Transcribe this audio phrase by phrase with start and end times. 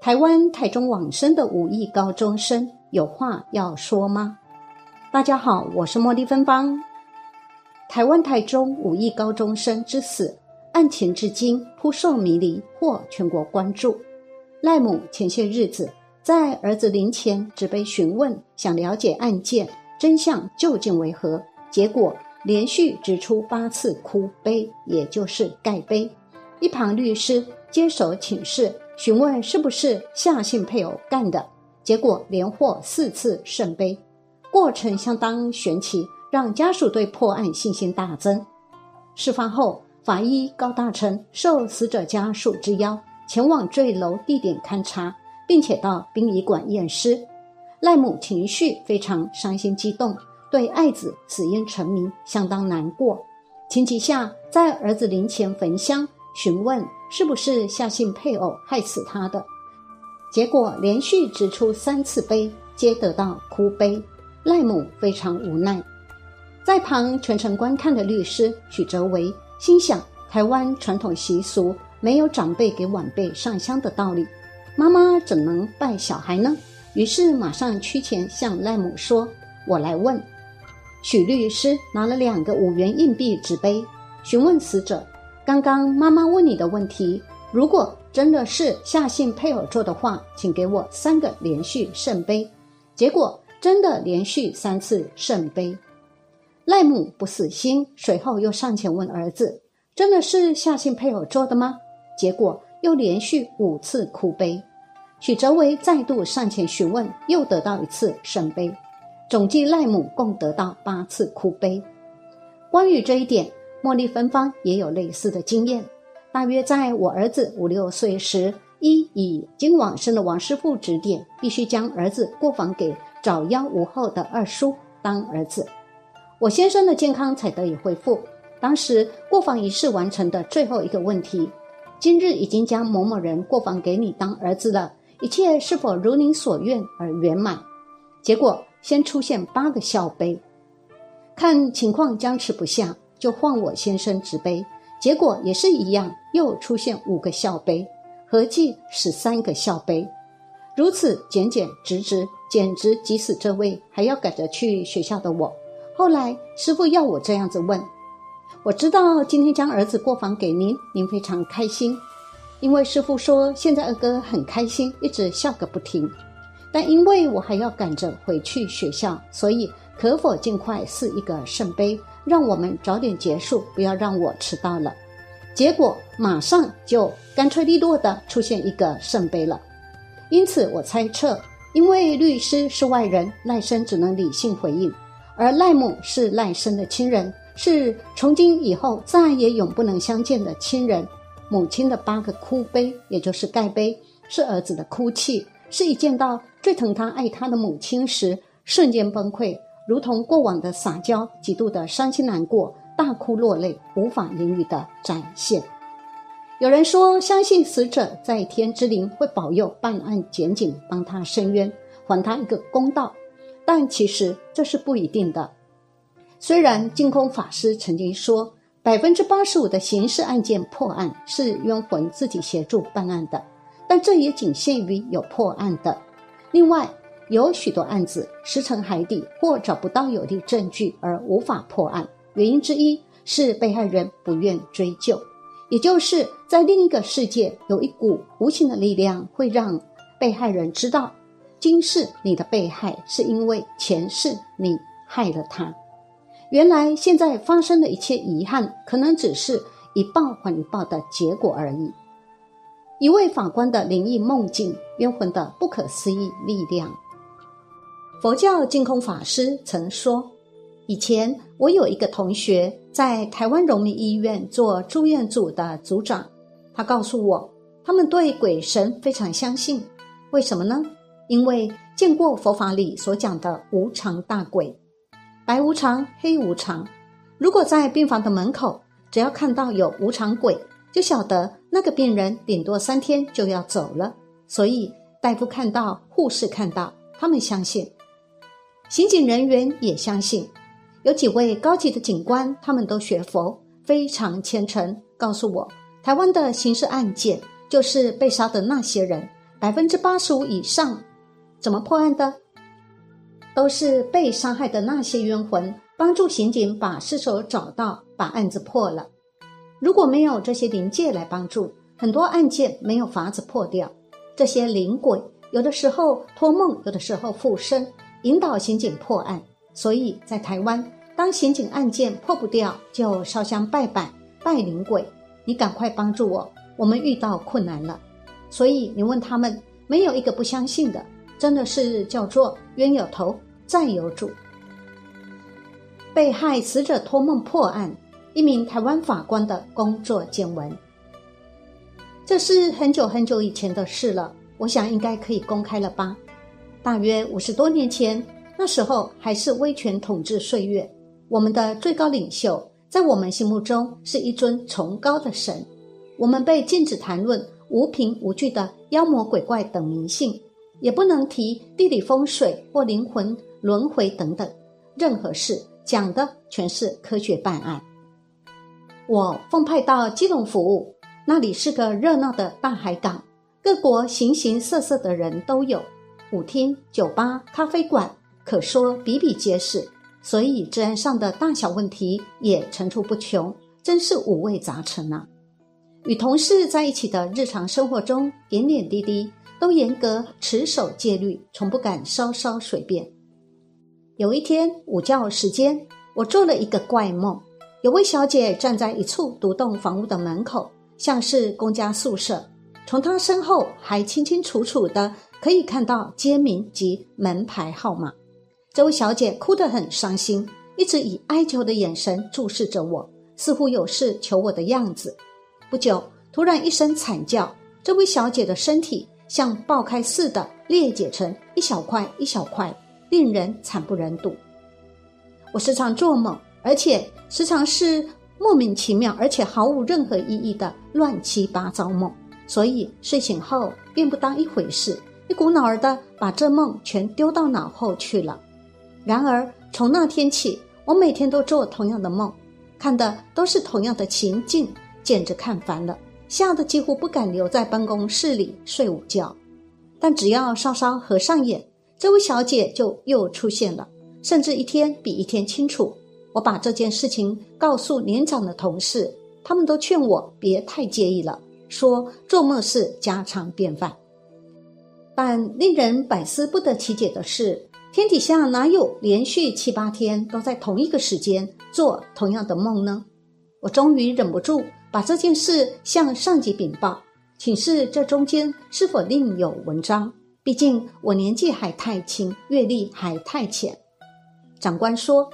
[0.00, 4.38] 台湾台中往生的五亿高中生有话要说吗？
[5.10, 6.80] 大家好，我是茉莉芬芳。
[7.88, 10.38] 台湾台中五亿高中生之死
[10.70, 14.00] 案情至今扑朔迷离，获全国关注。
[14.60, 15.90] 赖母前些日子
[16.22, 19.68] 在儿子临前只被询问，想了解案件
[19.98, 21.42] 真相究竟为何，
[21.72, 26.08] 结果连续指出八次哭悲，也就是盖悲。
[26.60, 28.72] 一旁律师接手请示。
[28.98, 31.46] 询问是不是夏姓配偶干的，
[31.84, 33.96] 结果连获四次圣杯，
[34.50, 38.44] 过程相当玄奇，让家属对破案信心大增。
[39.14, 45.14] 事发后，法医高大成受死者家属之邀，前往坠楼地点勘查，
[45.46, 47.24] 并且到殡仪馆验尸。
[47.78, 50.16] 赖母情绪非常伤心激动，
[50.50, 53.24] 对爱子死因成谜相当难过，
[53.70, 56.08] 情急下在儿子灵前焚香。
[56.34, 59.44] 询问是不是夏姓配偶害死他的，
[60.32, 64.02] 结果连续指出三次悲，皆得到哭悲，
[64.42, 65.82] 赖母非常无奈。
[66.62, 74.26] 在旁全程观看的律师许哲维心想：台湾传统习俗没有长辈给晚辈上香的道理，
[74.76, 76.54] 妈妈怎能拜小孩呢？
[76.94, 79.26] 于是马上屈前向赖母说
[79.66, 80.22] ：“我来问。”
[81.02, 83.82] 许律师拿了两个五元硬币纸杯，
[84.22, 85.06] 询问死者。
[85.48, 92.46] 刚刚妈妈问你的问题，如果真的是夏姓配偶做的话，请给我三个连续圣杯。
[92.94, 95.74] 结果真的连续三次圣杯。
[96.66, 99.58] 赖母不死心，随后又上前问儿子
[99.96, 101.78] ：“真的是夏姓配偶做的吗？”
[102.18, 104.62] 结果又连续五次哭悲。
[105.18, 108.70] 许哲维再度上前询问，又得到一次圣杯。
[109.30, 111.82] 总计赖母共得到八次哭悲。
[112.70, 113.50] 关于这一点。
[113.82, 115.84] 茉莉芬芳也有类似的经验，
[116.32, 125.64] 大约在我儿子五六岁时，一以经往生的王师傅指点，必须将儿子过房给早夭无后的二叔当儿子，
[126.40, 128.18] 我先生的健康才得以恢复。
[128.60, 131.48] 当时过房仪式完成的最后一个问题，
[132.00, 137.56] 今日已经将某某人过房给你当儿子了，一切是否如您所愿而圆满？
[138.22, 140.36] 结果先出现八个笑杯，
[141.36, 142.96] 看情况僵持不下。
[143.18, 144.64] 就换我先生执杯，
[145.00, 147.86] 结果也是一样，又出现五个笑杯，
[148.26, 150.08] 合计十三个笑杯，
[150.76, 155.52] 如此减减直直，简直急死这位还要赶着去学校的我。
[155.96, 157.82] 后来师傅要我这样子问，
[158.62, 161.98] 我知道今天将儿子过房给您，您非常开心，
[162.60, 166.08] 因为师傅说现在二哥很开心，一直笑个不停。
[166.70, 171.98] 但因为我还要赶着回去学校，所以可否尽快赐一个圣杯？
[172.28, 174.94] 让我们早点结束，不要让我迟到了。
[175.54, 179.60] 结果马上就干脆利落的出现一个圣杯了。
[180.30, 181.40] 因此我猜测，
[181.74, 184.88] 因为律师是外人，赖生只能理性回应；
[185.36, 191.04] 而赖母是赖生的亲人，是从今以后再也永不能相见的亲人。
[191.48, 199.58] 母亲的八个哭杯，也就是盖杯，是儿子的哭泣，是一见到最疼他爱他的母亲时瞬间崩溃。
[199.88, 205.62] 如同过往的撒娇，极度的伤心难过，大哭落泪，无法言语的展现。
[206.58, 211.72] 有人说，相信死者在天之灵会保佑办案检警，帮他伸冤，
[212.06, 213.14] 还他一个公道。
[213.64, 215.50] 但其实这是不一定的。
[216.38, 223.42] 虽然净空法师曾经说，百分之八十五的刑事案件破案是冤魂自己协助办案的，
[223.88, 225.96] 但这也仅限于有破案的。
[226.52, 226.86] 另外。
[227.28, 232.08] 有许多案子石沉海底，或找不到有力证据而无法破案。
[232.34, 235.20] 原因之一是被害人不愿追究，
[235.70, 239.80] 也就是在另一个世界有一股无形的力量，会让
[240.18, 241.12] 被害人知道，
[241.60, 245.74] 今世你的被害是因为前世你害了他。
[246.50, 249.62] 原来现在发生的一切遗憾，可能只是
[249.94, 251.92] 一报还一报的结果而已。
[253.00, 256.90] 一位法官的灵异梦境，冤魂的不可思议力量。
[258.20, 260.28] 佛教净空法师曾说
[260.88, 266.28] ：“以前我有一个同学在台湾荣民医院做住院组的组长，
[266.74, 267.48] 他告诉我，
[267.84, 269.80] 他们对鬼神非常相信。
[270.32, 270.82] 为什么呢？
[271.28, 274.76] 因为见过佛法里所讲的无常大鬼，
[275.46, 276.84] 白无常、黑无常。
[277.38, 278.80] 如果在病房的门口，
[279.12, 280.58] 只要看到有无常鬼，
[280.92, 284.12] 就晓得那个病人顶多三天就要走了。
[284.48, 284.92] 所以
[285.22, 287.88] 大夫看到，护士看到，他们相信。”
[288.88, 290.48] 刑警人员也相信，
[291.02, 294.96] 有几位高级的警官，他们都学佛，非常虔诚。
[295.18, 295.68] 告诉我，
[296.02, 299.28] 台湾的刑事案件就是被杀的那些人，
[299.60, 300.98] 百分之八十五以上，
[301.60, 302.32] 怎么破案的？
[303.54, 309.06] 都是被伤害的那些冤魂帮助刑警把尸首找到，把案子破了。
[309.80, 313.90] 如果没有这些灵界来帮助，很多案件没有法子破掉。
[314.36, 315.20] 这些灵鬼
[315.50, 317.84] 有的时候托梦，有的时候附身，
[318.22, 319.40] 引导刑警破案。
[319.74, 320.84] 所以在台湾，
[321.14, 324.10] 当刑警案件破不掉，就烧香拜拜
[324.42, 325.04] 拜灵鬼。
[325.44, 328.00] 你赶快帮助我，我们遇到困难了。
[328.50, 331.04] 所以你问他们，没有一个不相信的，
[331.38, 333.38] 真的是叫做冤有头。
[333.66, 334.30] 债有主，
[336.14, 337.94] 被害死者托梦破案，
[338.32, 340.74] 一名台湾法官的工作见闻。
[342.24, 346.16] 这是很久很久以前的事了，我想应该可以公开了吧？
[346.88, 348.26] 大约五十多年前，
[348.58, 350.90] 那时候还是威权统治岁月，
[351.28, 352.58] 我们的最高领袖
[352.88, 355.62] 在我们心目中是一尊崇高的神，
[356.18, 360.32] 我们被禁止谈论无凭无据的妖魔鬼怪等迷信，
[360.80, 363.36] 也不能提地理风水或灵魂。
[363.60, 364.48] 轮回等等，
[364.96, 367.78] 任何事讲的全是科学办案。
[369.06, 370.94] 我奉派到基隆服务，
[371.26, 373.22] 那里是个热闹的大海港，
[373.62, 375.82] 各国形形色色的人都有，
[376.32, 378.10] 舞厅、酒吧、咖啡馆，
[378.44, 379.88] 可说比比皆是。
[380.20, 385.26] 所以治安上的大小问题也层出不穷，真是五味杂陈啊！
[386.04, 393.08] 与同事在一起的日常生活中，点点滴滴都严格持守戒律，从不敢稍稍随便。
[394.16, 397.40] 有一天午觉时间，我做了一个怪梦。
[397.82, 402.44] 有位小姐站在一处独栋房屋的门口，像是公家宿舍。
[402.86, 408.12] 从她身后还清清楚楚的可以看到街名及门牌号码。
[408.72, 415.16] 这位小姐哭得很伤心，一直以哀求的眼神注视着我，似乎有事求我的样子。
[415.70, 416.02] 不久，
[416.32, 422.76] 突然一声惨叫，这位小姐的身体像爆开似的裂解成一小块一小块。
[423.10, 424.36] 令人惨不忍睹。
[425.54, 428.06] 我时常做梦，而且时常是
[428.38, 432.12] 莫名其妙，而且毫无任何意义的乱七八糟梦。
[432.46, 438.40] 所以睡醒后并不当一回事，一股脑儿的把这梦全丢到脑后去了。
[439.04, 442.32] 然而从那天起，我每天都做同样的梦，
[442.78, 444.68] 看的都是同样的情境，
[445.02, 445.96] 简直看烦了，
[446.28, 449.34] 吓得几乎不敢留在办公室里睡午觉。
[450.00, 451.62] 但只要稍稍合上眼，
[451.98, 453.86] 这位小姐就又出现了，
[454.22, 455.92] 甚至一天比一天清楚。
[456.32, 461.38] 我把这件事情告诉年长的同事，他们都劝我别太介意了，
[461.68, 463.94] 说做梦是家常便饭。
[465.20, 473.04] 但令人百思不得其解的是，天底下哪有连续七八天都在同一个时间做同样的梦呢？
[473.60, 474.62] 我终于忍不住
[474.92, 477.02] 把这件事向上级禀报，
[477.36, 480.12] 请示这中间是否另有文章。
[480.44, 483.76] 毕竟我年纪还太轻，阅历还太浅。
[484.60, 485.28] 长官说：“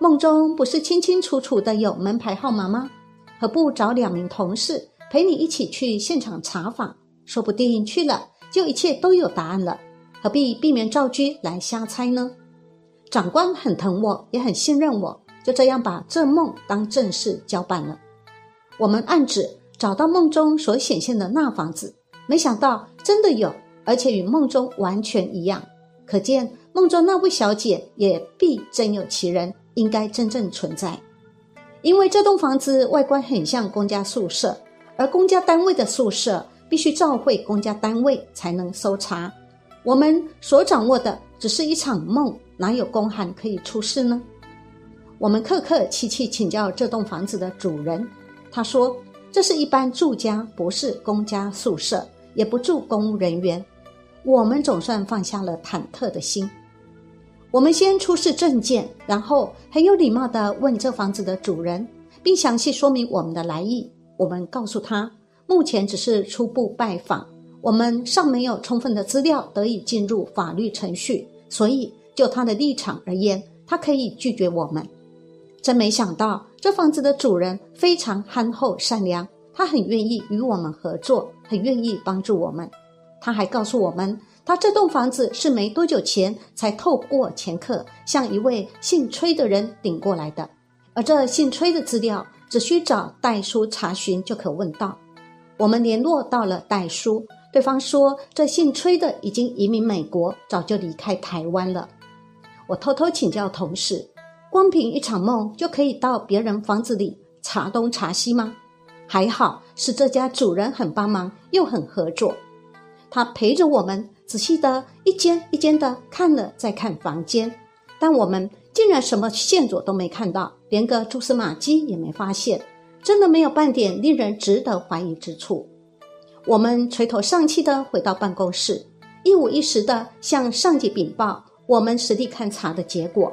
[0.00, 2.90] 梦中不是清清楚楚的有门牌号码吗？
[3.38, 6.96] 何不找两名同事陪你一起去现场查访？
[7.24, 9.78] 说不定去了就一切都有答案了。
[10.22, 12.30] 何必避免赵居来瞎猜呢？”
[13.10, 17.98] 长官很疼我，也很信任我，就这样把这梦当正事交办了。
[18.78, 21.94] 我们暗指找到梦中所显现的那房子，
[22.26, 23.52] 没想到真的有。
[23.86, 25.60] 而且与梦中完全一样，
[26.06, 30.96] 可见梦中那位小姐也必真有其人，应该真正存在。
[31.82, 34.56] 因为这栋房子外观很像公家宿舍，
[34.96, 39.30] 而公家单位的宿舍必须照会公家单位才能搜查。
[39.82, 44.22] 我们所掌握的只是一场梦，哪有公函可以出示呢？
[45.18, 48.08] 我们客客气气请教这栋房子的主人，
[48.50, 48.96] 他说
[49.30, 52.06] 这是一般住家，不是公家宿舍。
[52.34, 53.62] 也不住公务人员，
[54.22, 56.48] 我们总算放下了忐忑的心。
[57.50, 61.84] 我们先出示证件，然后很有礼貌的问这房子的主人，
[62.22, 63.90] 并详细说明我们的来意。
[64.16, 65.10] 我们告诉他，
[65.50, 67.26] 目前只是初步拜访，
[67.60, 74.86] 我们尚没有充分的资料得以进入法律程序，所以就他的立场而言，他可以拒绝我们。
[75.60, 79.26] 真没想到，这房子的主人非常憨厚善良。
[79.52, 82.70] 他很愿意与我们合作，很愿意帮助我们。
[83.20, 84.16] 他还告诉我们，
[84.46, 90.48] 他这栋房子是没多久前才透过前客向一位姓崔的人顶过来的，
[90.94, 94.96] 而这姓崔的资料只需找代书查询就可问到。
[95.60, 101.86] 我们联络到了代书，对方说这姓崔的已经移民美国，早就离开台湾了。
[102.66, 104.08] 我偷偷请教同事，
[104.50, 108.56] 光凭一场梦就可以到别人房子里查东查西吗？
[109.06, 112.34] 还好是这家主人很帮忙，又很合作。
[113.10, 117.54] 他陪着我们仔细的一间一间的看了再看房间，
[117.98, 122.62] 但我们竟然什么线索都没看到，连个蛛丝马迹也没发现，
[123.02, 125.68] 真的没有半点令人值得怀疑之处。
[126.46, 128.84] 我们垂头丧气的回到办公室，
[129.24, 133.32] 一五一十的向上级禀报我们实地勘察的结果。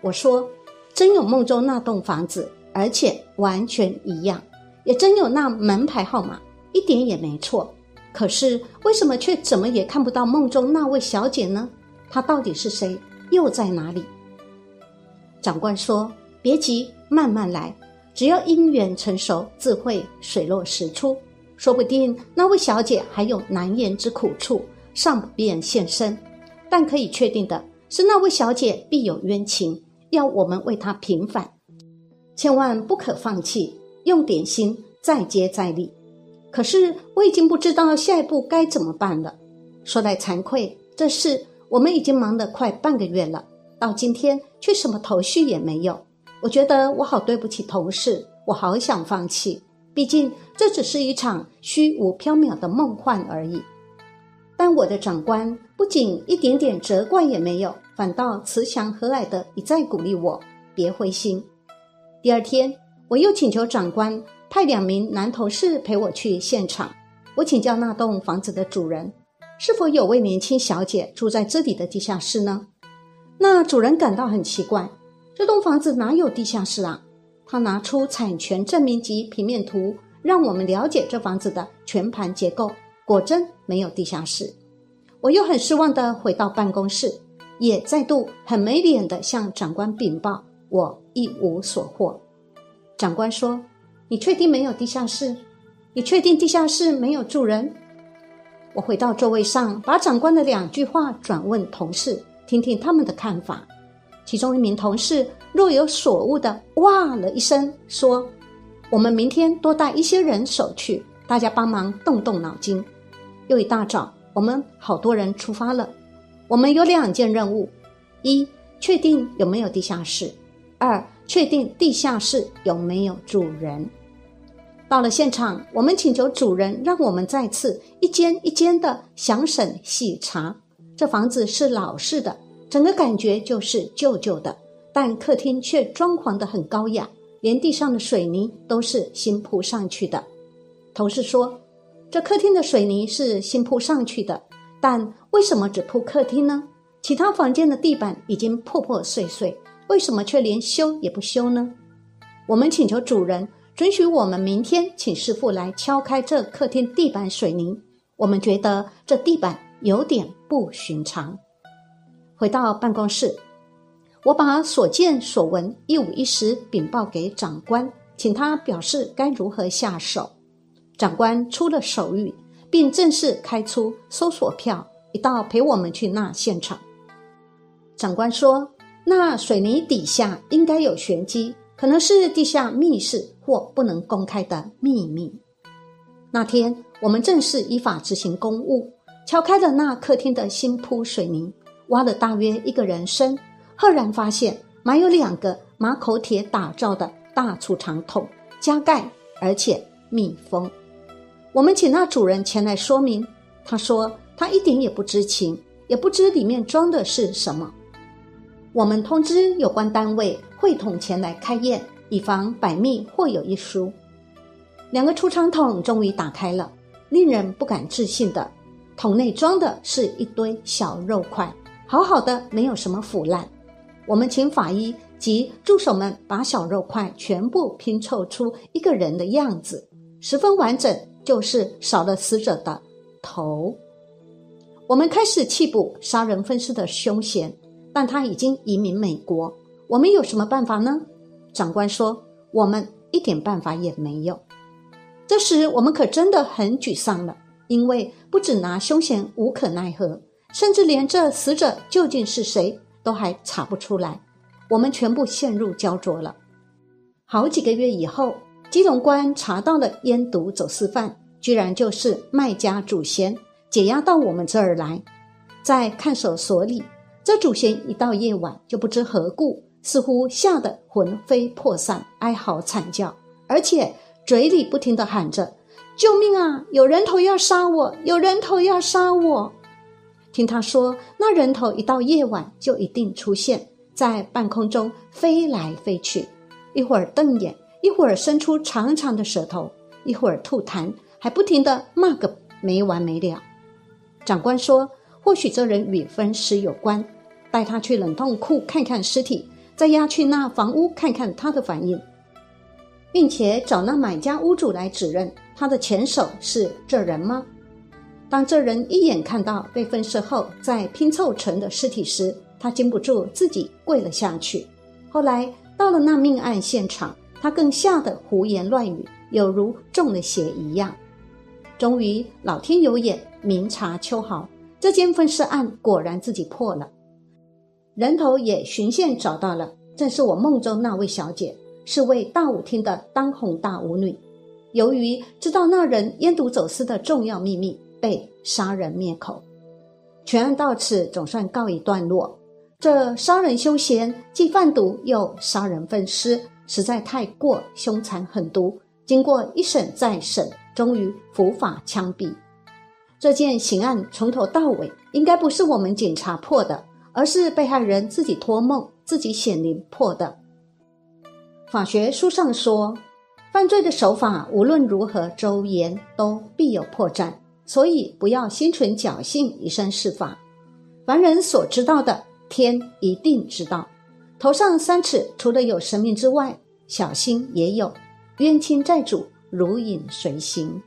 [0.00, 0.48] 我说
[0.94, 4.42] ：“真有梦中那栋房子，而且完全一样，
[4.84, 6.40] 也真有那门牌号码，
[6.72, 7.72] 一点也没错。
[8.12, 11.68] 可是为什么却怎么也看不到梦中那位小姐呢？
[12.10, 12.98] 她到底是谁？
[13.30, 14.04] 又在哪里？”
[15.42, 16.10] 长官说
[16.40, 17.74] ：“别急，慢慢来，
[18.18, 21.16] 只要因缘成熟，自会水落石出。
[21.56, 24.60] 说不定那位小姐还有难言之苦处，
[24.92, 26.18] 尚不便现身。
[26.68, 31.48] 但可以确定的是，那位小姐必有冤情。”要我们为他平反，
[32.34, 33.72] 千万不可放弃，
[34.02, 35.88] 用点心再接再厉。
[36.50, 39.36] 可是我已经不知道下一步该怎么办了。
[39.84, 43.44] 说来惭愧，这事我们已经忙了快半个月了，
[43.78, 46.07] 到今天却什么头绪也没有。
[46.40, 49.62] 我觉得我好对不起同事，我好想放弃。
[49.92, 53.62] 毕竟这只是一场虚无缥缈的梦幻而已。
[54.56, 57.74] 但我的长官不仅一点点责怪也没有。
[57.96, 60.40] 反倒慈祥和蔼的一再鼓励我
[60.72, 61.44] 别灰心。
[62.22, 62.72] 第二天，
[63.08, 66.94] 我又请求长官派两名男同事陪我去现场。
[67.34, 69.12] 我请教那栋房子的主人，
[69.58, 72.68] 是否有位年轻小姐住在这里的地下室呢？
[73.36, 74.88] 那主人感到很奇怪，
[75.38, 77.00] 这栋房子哪有地下室啊？
[77.46, 82.68] 他拿出产权证明及平面图，让我们了解这房子的全盘结构，
[83.06, 84.52] 果真没有地下室。
[85.20, 87.08] 我又很失望的回到办公室。
[87.60, 92.20] 也再度很没脸的向长官禀报，我一无所获。
[92.96, 93.60] 长官说
[94.08, 95.36] ：“你确定没有地下室？
[95.92, 97.72] 你确定地下室没有住人？”
[98.74, 103.66] 我回到座位上，把长官的两句话转问同事，听听他们的看法。
[104.28, 108.28] 其中一名同事若有所悟的哇了一声，说
[108.92, 112.84] ：“我们明天多带一些人手去，大家帮忙动动脑筋。”
[113.48, 115.88] 又一大早，我们好多人出发了。
[116.46, 117.70] 我们有两件任务：
[118.20, 118.46] 一、
[118.78, 120.26] 确定有没有地下室；
[120.76, 123.88] 二、确定地下室有没有主人。
[124.90, 130.54] 到了现场，我们请求主人让我们再次一间一间的详审细查。
[130.94, 132.36] 这房子是老式的，
[132.70, 134.56] 整个感觉就是旧旧的，
[134.92, 137.08] 但客厅却装潢的很高雅，
[137.40, 140.22] 连地上的水泥都是新铺上去的。
[140.94, 141.58] 同事说，
[142.10, 144.42] 这客厅的水泥是新铺上去的。
[144.80, 146.62] 但为什么只铺客厅呢？
[147.02, 149.56] 其他房间的地板已经破破碎碎，
[149.88, 151.68] 为什么却连修也不修呢？
[152.46, 157.76] 我们请求主人准许我们明天请师傅来敲开这客厅地板水泥。
[158.16, 161.36] 我们觉得这地板有点不寻常。
[162.38, 163.36] 回到办公室，
[164.24, 170.30] 我把所见所闻一五一十禀报给长官，请他表示该如何下手。
[170.96, 172.32] 长官出了手谕。
[172.70, 176.78] 并正式开出搜索票，一道陪我们去那现场。
[177.96, 178.70] 长官说
[179.06, 185.32] ：“那水泥底下应该有玄机，可能是地下密室或不能公开的秘密。”
[186.30, 188.92] 那天，我们正式依法执行公务，
[189.26, 191.50] 敲开了那客厅的新铺水泥，
[191.88, 193.38] 挖了大约一个人深，
[193.76, 198.26] 赫然发现埋有两个马口铁打造的大储藏桶，
[198.60, 199.08] 加盖
[199.40, 200.70] 而且密封。
[201.52, 203.26] 我们请那主人前来说明，
[203.64, 207.72] 他说他一点也不知情，也不知里面装的是什么。
[208.72, 213.90] 我们通知有关单位会同前来开验，以防百密或有一疏。
[214.90, 216.70] 两个储藏桶终于打开了，
[217.08, 218.48] 令人不敢置信的，
[218.96, 221.52] 桶内装的是一堆小肉块，
[221.88, 223.48] 好好的，没有什么腐烂。
[224.06, 229.88] 我们请法医及助手们把小肉块全部拼凑出一个人的样子，
[230.20, 230.96] 十分完整。
[231.24, 232.80] 就是少了死者的
[233.20, 233.76] 头。
[234.86, 237.54] 我们开始缉捕杀人分尸的凶嫌，
[237.92, 239.52] 但他已经移民美国。
[239.88, 240.98] 我们有什么办法呢？
[241.52, 244.40] 长官说：“我们一点办法也没有。”
[245.28, 250.18] 这时我们可真的很沮丧了，因为不止拿凶嫌无可奈何，
[250.52, 254.20] 甚至连这死者究竟是谁都还查不出来。
[254.70, 256.34] 我们全部陷入焦灼了。
[257.24, 258.34] 好几个月以后。
[258.70, 263.34] 基隆官查到了烟毒走私犯，居然就是卖家祖先，
[263.70, 265.02] 解押到我们这儿来，
[265.62, 266.82] 在看守所里，
[267.24, 273.90] 这祖先一到夜晚就不知何故，似乎吓得魂飞魄散，哀嚎惨叫，而且
[274.26, 275.54] 嘴里不停的喊着
[275.96, 276.62] ：“救命啊！
[276.70, 279.50] 有人头要杀我，有人头要杀我！
[280.32, 286.24] 听他说，那人头一到夜晚就一定出现在半空中飞来飞去，
[286.74, 289.70] 一会儿瞪眼，一会儿伸出长长的舌头，
[290.04, 293.42] 一会儿吐痰，还不停的骂个没完没了。
[294.24, 294.88] 长官说，
[295.22, 297.04] 或许这人与分尸有关，
[297.50, 302.00] 带他去冷冻库看看尸体，再押去那房屋看看他的反应，
[303.10, 307.44] 并且找那买家屋主来指认他的前手是这人吗？
[308.30, 314.66] 当这人一眼看到被分尸后再拼凑成的尸体时，他禁不住自己跪了下去。
[315.08, 320.94] 后来到了那命案现场，他更吓得胡言乱语，有如中了邪一样。
[321.78, 324.46] 终于老天有眼，明察秋毫，
[324.78, 326.86] 这件分尸案果然自己破了，
[327.94, 331.56] 人头也循线找到了，正是我梦中那位小姐，
[331.86, 334.14] 是位大舞厅的当红大舞女。
[334.72, 337.78] 由于知道那人烟毒走私的重要秘密。
[338.00, 339.42] 被杀人灭口，
[340.24, 342.38] 全案到此总算告一段落。
[342.80, 348.78] 这杀人休闲，既贩毒又杀人分尸，实在太过凶残狠毒。
[349.04, 352.32] 经过一审再审，终于伏法枪毙。
[353.18, 360.38] 这件刑案从头到尾应该不是我们警察破的，而是被害人自己托梦、自己显灵破的。
[361.68, 362.96] 法学书上说，
[363.52, 367.32] 犯罪的手法无论如何周延，都必有破绽。
[367.68, 370.38] 所以不要心存侥幸，以身试法。
[371.06, 373.86] 凡人所知道的，天一定知道。
[374.38, 377.92] 头上三尺，除了有神明之外，小心也有
[378.38, 380.80] 冤亲债主如影随形。